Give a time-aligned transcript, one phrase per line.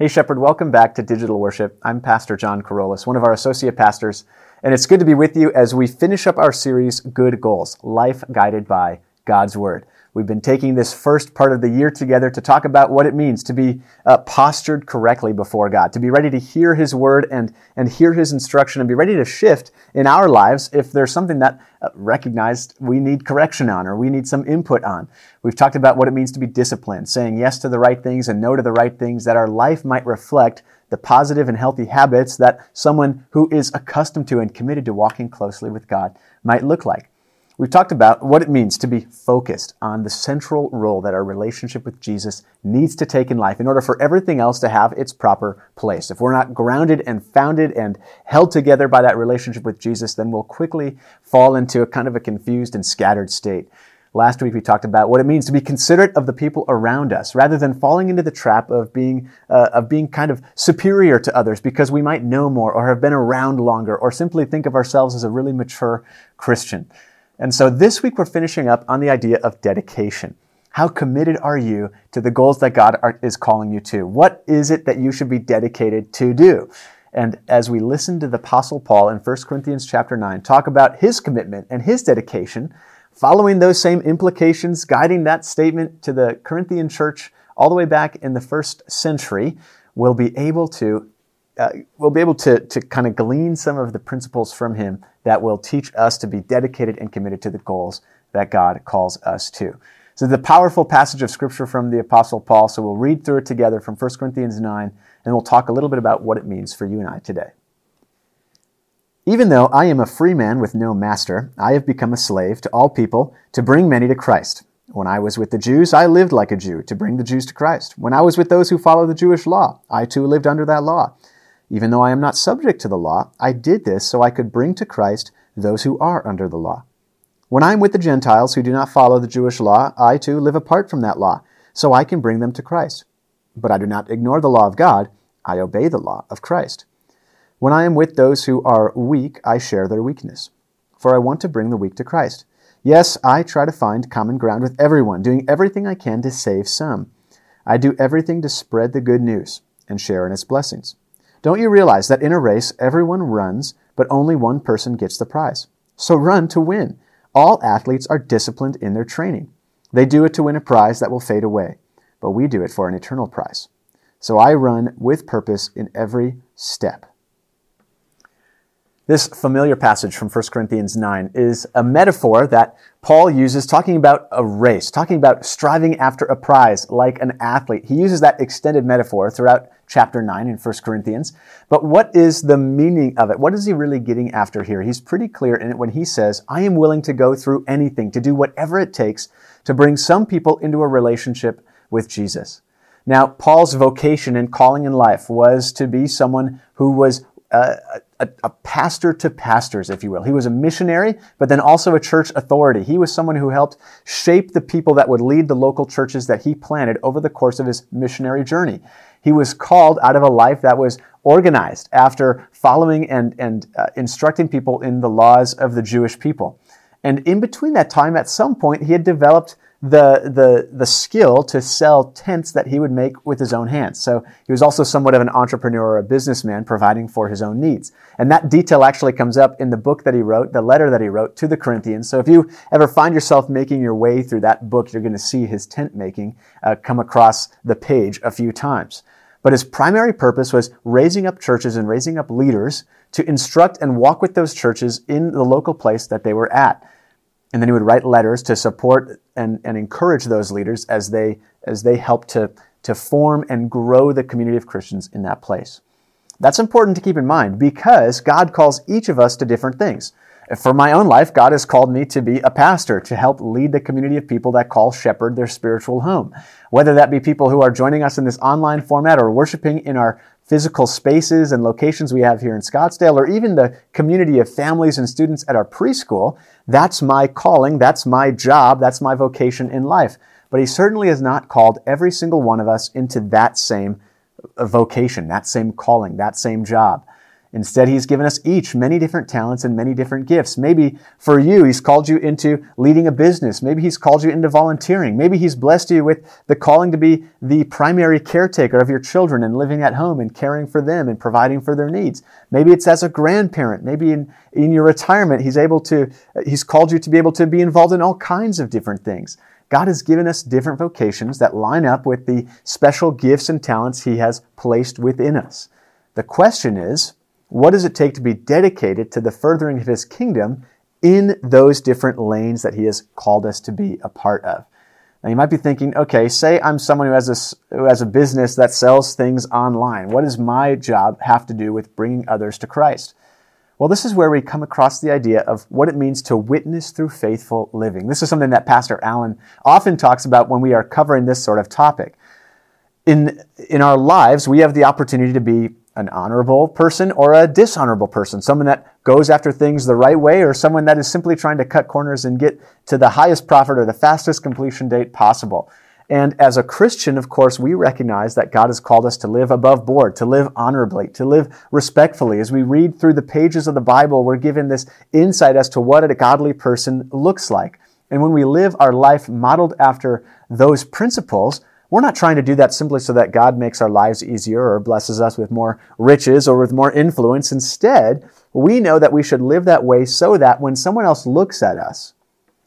[0.00, 1.78] Hey, Shepherd, welcome back to Digital Worship.
[1.82, 4.24] I'm Pastor John Carolus, one of our associate pastors,
[4.62, 7.76] and it's good to be with you as we finish up our series, Good Goals
[7.82, 9.86] Life Guided by God's Word.
[10.12, 13.14] We've been taking this first part of the year together to talk about what it
[13.14, 17.28] means to be uh, postured correctly before God, to be ready to hear His word
[17.30, 21.12] and, and hear His instruction and be ready to shift in our lives if there's
[21.12, 25.06] something that uh, recognized we need correction on or we need some input on.
[25.44, 28.28] We've talked about what it means to be disciplined, saying yes to the right things
[28.28, 31.84] and no to the right things, that our life might reflect the positive and healthy
[31.84, 36.64] habits that someone who is accustomed to and committed to walking closely with God might
[36.64, 37.10] look like.
[37.60, 41.22] We've talked about what it means to be focused on the central role that our
[41.22, 44.92] relationship with Jesus needs to take in life in order for everything else to have
[44.92, 46.10] its proper place.
[46.10, 50.30] If we're not grounded and founded and held together by that relationship with Jesus, then
[50.30, 53.68] we'll quickly fall into a kind of a confused and scattered state.
[54.14, 57.12] Last week we talked about what it means to be considerate of the people around
[57.12, 61.20] us, rather than falling into the trap of being uh, of being kind of superior
[61.20, 64.64] to others because we might know more or have been around longer, or simply think
[64.64, 66.02] of ourselves as a really mature
[66.38, 66.90] Christian.
[67.40, 70.36] And so this week we're finishing up on the idea of dedication.
[70.72, 74.06] How committed are you to the goals that God are, is calling you to?
[74.06, 76.70] What is it that you should be dedicated to do?
[77.14, 80.98] And as we listen to the apostle Paul in 1 Corinthians chapter 9 talk about
[80.98, 82.74] his commitment and his dedication,
[83.10, 88.16] following those same implications, guiding that statement to the Corinthian church all the way back
[88.16, 89.56] in the first century,
[89.94, 91.08] we'll be able to
[91.60, 95.04] uh, we'll be able to, to kind of glean some of the principles from him
[95.24, 98.00] that will teach us to be dedicated and committed to the goals
[98.32, 99.78] that God calls us to.
[100.14, 102.68] So the powerful passage of scripture from the apostle Paul.
[102.68, 104.92] So we'll read through it together from 1 Corinthians 9
[105.24, 107.50] and we'll talk a little bit about what it means for you and I today.
[109.26, 112.62] Even though I am a free man with no master, I have become a slave
[112.62, 114.64] to all people to bring many to Christ.
[114.88, 117.44] When I was with the Jews, I lived like a Jew to bring the Jews
[117.46, 117.98] to Christ.
[117.98, 120.82] When I was with those who follow the Jewish law, I too lived under that
[120.82, 121.16] law
[121.70, 124.50] even though I am not subject to the law, I did this so I could
[124.50, 126.84] bring to Christ those who are under the law.
[127.48, 130.40] When I am with the Gentiles who do not follow the Jewish law, I too
[130.40, 133.04] live apart from that law, so I can bring them to Christ.
[133.56, 135.08] But I do not ignore the law of God,
[135.44, 136.84] I obey the law of Christ.
[137.58, 140.50] When I am with those who are weak, I share their weakness,
[140.98, 142.44] for I want to bring the weak to Christ.
[142.82, 146.66] Yes, I try to find common ground with everyone, doing everything I can to save
[146.68, 147.10] some.
[147.66, 150.96] I do everything to spread the good news and share in its blessings.
[151.42, 155.24] Don't you realize that in a race, everyone runs, but only one person gets the
[155.24, 155.68] prize?
[155.96, 156.98] So run to win.
[157.34, 159.50] All athletes are disciplined in their training.
[159.92, 161.78] They do it to win a prize that will fade away,
[162.20, 163.68] but we do it for an eternal prize.
[164.18, 167.06] So I run with purpose in every step.
[169.06, 174.28] This familiar passage from 1 Corinthians 9 is a metaphor that Paul uses talking about
[174.30, 177.86] a race, talking about striving after a prize like an athlete.
[177.86, 181.32] He uses that extended metaphor throughout chapter 9 in 1 Corinthians.
[181.68, 183.40] But what is the meaning of it?
[183.40, 184.82] What is he really getting after here?
[184.82, 188.12] He's pretty clear in it when he says, I am willing to go through anything,
[188.12, 189.28] to do whatever it takes
[189.64, 192.62] to bring some people into a relationship with Jesus.
[193.04, 198.50] Now, Paul's vocation and calling in life was to be someone who was a, a,
[198.50, 200.22] pastor to pastors, if you will.
[200.22, 202.84] He was a missionary, but then also a church authority.
[202.84, 206.42] He was someone who helped shape the people that would lead the local churches that
[206.42, 208.80] he planted over the course of his missionary journey.
[209.22, 213.86] He was called out of a life that was organized after following and, and uh,
[213.96, 216.60] instructing people in the laws of the Jewish people.
[217.02, 221.42] And in between that time, at some point, he had developed the, the, the skill
[221.42, 223.98] to sell tents that he would make with his own hands.
[223.98, 227.60] So he was also somewhat of an entrepreneur or a businessman providing for his own
[227.60, 227.92] needs.
[228.18, 231.00] And that detail actually comes up in the book that he wrote, the letter that
[231.00, 232.10] he wrote to the Corinthians.
[232.10, 235.18] So if you ever find yourself making your way through that book, you're going to
[235.18, 239.02] see his tent making uh, come across the page a few times.
[239.42, 243.96] But his primary purpose was raising up churches and raising up leaders to instruct and
[243.96, 246.86] walk with those churches in the local place that they were at.
[247.52, 251.38] And then he would write letters to support and, and encourage those leaders as they,
[251.64, 252.50] as they helped to,
[252.84, 255.80] to form and grow the community of Christians in that place.
[256.38, 260.12] That's important to keep in mind because God calls each of us to different things.
[260.58, 263.70] For my own life, God has called me to be a pastor, to help lead
[263.70, 266.34] the community of people that call Shepherd their spiritual home.
[266.70, 269.96] Whether that be people who are joining us in this online format or worshiping in
[269.96, 270.20] our
[270.50, 274.98] physical spaces and locations we have here in Scottsdale, or even the community of families
[274.98, 276.36] and students at our preschool,
[276.66, 280.16] that's my calling, that's my job, that's my vocation in life.
[280.50, 284.00] But He certainly has not called every single one of us into that same
[284.58, 287.06] vocation, that same calling, that same job.
[287.52, 290.56] Instead, He's given us each many different talents and many different gifts.
[290.56, 293.60] Maybe for you, He's called you into leading a business.
[293.60, 295.16] Maybe He's called you into volunteering.
[295.16, 299.42] Maybe He's blessed you with the calling to be the primary caretaker of your children
[299.42, 302.22] and living at home and caring for them and providing for their needs.
[302.52, 303.82] Maybe it's as a grandparent.
[303.82, 306.08] Maybe in, in your retirement, He's able to,
[306.46, 309.36] He's called you to be able to be involved in all kinds of different things.
[309.70, 314.04] God has given us different vocations that line up with the special gifts and talents
[314.04, 315.68] He has placed within us.
[316.14, 317.14] The question is,
[317.50, 320.64] what does it take to be dedicated to the furthering of his kingdom
[321.02, 324.64] in those different lanes that he has called us to be a part of?
[325.22, 328.06] Now you might be thinking, okay, say I'm someone who has a, who has a
[328.06, 330.08] business that sells things online.
[330.08, 333.14] What does my job have to do with bringing others to Christ?
[333.78, 336.90] Well, this is where we come across the idea of what it means to witness
[336.90, 338.06] through faithful living.
[338.06, 341.58] This is something that Pastor Allen often talks about when we are covering this sort
[341.58, 342.16] of topic.
[343.06, 347.46] In, in our lives, we have the opportunity to be an honorable person or a
[347.46, 351.34] dishonorable person, someone that goes after things the right way or someone that is simply
[351.34, 355.12] trying to cut corners and get to the highest profit or the fastest completion date
[355.12, 355.70] possible.
[356.08, 359.52] And as a Christian, of course, we recognize that God has called us to live
[359.52, 362.40] above board, to live honorably, to live respectfully.
[362.40, 365.80] As we read through the pages of the Bible, we're given this insight as to
[365.80, 367.78] what a godly person looks like.
[368.10, 372.54] And when we live our life modeled after those principles, we're not trying to do
[372.54, 376.46] that simply so that God makes our lives easier or blesses us with more riches
[376.46, 377.52] or with more influence.
[377.52, 381.62] Instead, we know that we should live that way so that when someone else looks
[381.62, 382.14] at us,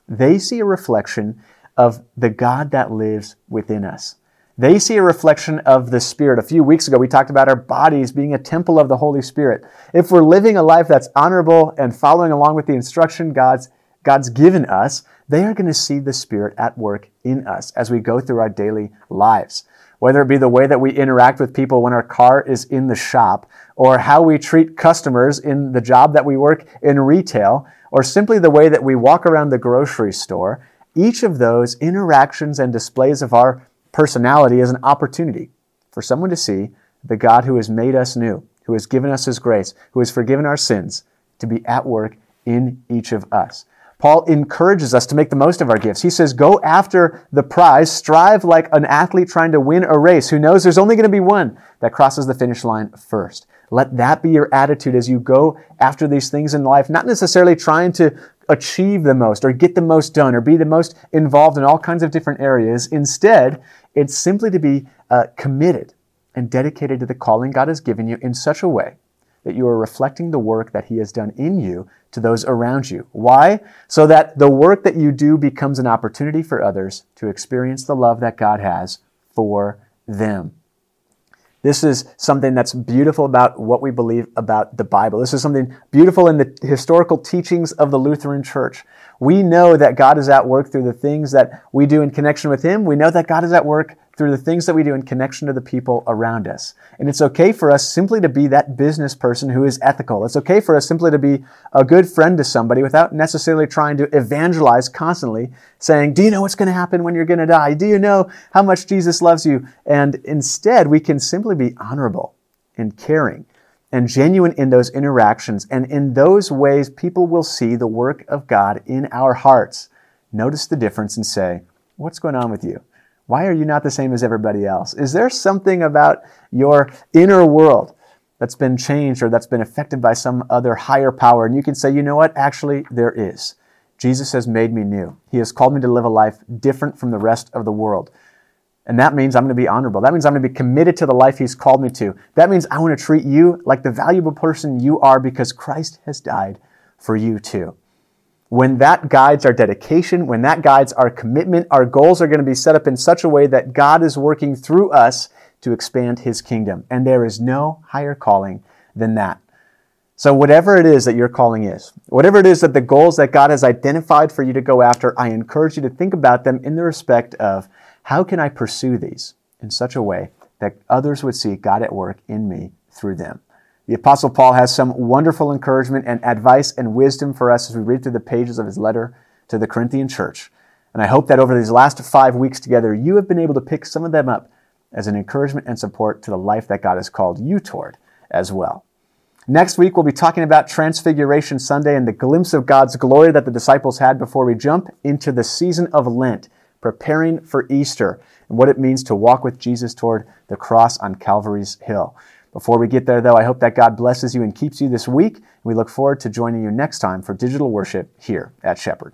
[0.07, 1.41] they see a reflection
[1.77, 4.15] of the God that lives within us.
[4.57, 6.37] They see a reflection of the Spirit.
[6.37, 9.21] A few weeks ago, we talked about our bodies being a temple of the Holy
[9.21, 9.63] Spirit.
[9.93, 13.69] If we're living a life that's honorable and following along with the instruction God's,
[14.03, 15.03] God's given us,
[15.33, 18.37] they are going to see the Spirit at work in us as we go through
[18.37, 19.63] our daily lives.
[19.97, 22.85] Whether it be the way that we interact with people when our car is in
[22.85, 27.65] the shop, or how we treat customers in the job that we work in retail,
[27.89, 32.59] or simply the way that we walk around the grocery store, each of those interactions
[32.59, 35.49] and displays of our personality is an opportunity
[35.91, 36.69] for someone to see
[37.03, 40.11] the God who has made us new, who has given us his grace, who has
[40.11, 41.05] forgiven our sins,
[41.39, 43.65] to be at work in each of us.
[44.03, 46.01] Paul encourages us to make the most of our gifts.
[46.01, 50.27] He says, Go after the prize, strive like an athlete trying to win a race
[50.29, 53.47] who knows there's only going to be one that crosses the finish line first.
[53.71, 57.55] Let that be your attitude as you go after these things in life, not necessarily
[57.55, 58.13] trying to
[58.49, 61.79] achieve the most or get the most done or be the most involved in all
[61.79, 62.87] kinds of different areas.
[62.87, 63.63] Instead,
[63.95, 65.93] it's simply to be uh, committed
[66.35, 68.97] and dedicated to the calling God has given you in such a way
[69.43, 72.89] that you are reflecting the work that He has done in you to those around
[72.89, 73.07] you.
[73.11, 73.59] Why?
[73.87, 77.95] So that the work that you do becomes an opportunity for others to experience the
[77.95, 78.99] love that God has
[79.33, 80.53] for them.
[81.63, 85.19] This is something that's beautiful about what we believe about the Bible.
[85.19, 88.83] This is something beautiful in the historical teachings of the Lutheran Church.
[89.21, 92.49] We know that God is at work through the things that we do in connection
[92.49, 92.83] with Him.
[92.83, 95.47] We know that God is at work through the things that we do in connection
[95.47, 96.75] to the people around us.
[96.99, 100.23] And it's okay for us simply to be that business person who is ethical.
[100.23, 103.97] It's okay for us simply to be a good friend to somebody without necessarily trying
[103.97, 105.49] to evangelize constantly,
[105.79, 107.73] saying, Do you know what's going to happen when you're going to die?
[107.73, 109.67] Do you know how much Jesus loves you?
[109.85, 112.35] And instead, we can simply be honorable
[112.77, 113.45] and caring
[113.91, 115.65] and genuine in those interactions.
[115.71, 119.89] And in those ways, people will see the work of God in our hearts.
[120.31, 121.61] Notice the difference and say,
[121.95, 122.83] What's going on with you?
[123.33, 124.93] Why are you not the same as everybody else?
[124.93, 126.19] Is there something about
[126.51, 127.95] your inner world
[128.37, 131.47] that's been changed or that's been affected by some other higher power?
[131.47, 132.37] And you can say, you know what?
[132.37, 133.55] Actually, there is.
[133.97, 135.17] Jesus has made me new.
[135.31, 138.11] He has called me to live a life different from the rest of the world.
[138.85, 140.01] And that means I'm going to be honorable.
[140.01, 142.15] That means I'm going to be committed to the life He's called me to.
[142.35, 146.01] That means I want to treat you like the valuable person you are because Christ
[146.05, 146.59] has died
[146.99, 147.75] for you too
[148.53, 152.45] when that guides our dedication, when that guides our commitment, our goals are going to
[152.45, 155.29] be set up in such a way that God is working through us
[155.61, 156.83] to expand his kingdom.
[156.87, 158.63] And there is no higher calling
[158.95, 159.39] than that.
[160.15, 163.31] So whatever it is that your calling is, whatever it is that the goals that
[163.31, 166.59] God has identified for you to go after, I encourage you to think about them
[166.63, 167.67] in the respect of
[168.03, 169.33] how can I pursue these
[169.63, 170.29] in such a way
[170.59, 173.41] that others would see God at work in me through them.
[173.85, 177.83] The Apostle Paul has some wonderful encouragement and advice and wisdom for us as we
[177.83, 179.13] read through the pages of his letter
[179.49, 180.49] to the Corinthian church.
[180.93, 183.61] And I hope that over these last five weeks together, you have been able to
[183.61, 184.49] pick some of them up
[184.93, 187.97] as an encouragement and support to the life that God has called you toward
[188.31, 188.85] as well.
[189.49, 193.43] Next week, we'll be talking about Transfiguration Sunday and the glimpse of God's glory that
[193.43, 196.47] the disciples had before we jump into the season of Lent,
[196.79, 201.15] preparing for Easter and what it means to walk with Jesus toward the cross on
[201.15, 202.15] Calvary's Hill.
[202.53, 205.07] Before we get there, though, I hope that God blesses you and keeps you this
[205.07, 205.39] week.
[205.63, 209.13] We look forward to joining you next time for digital worship here at Shepherd.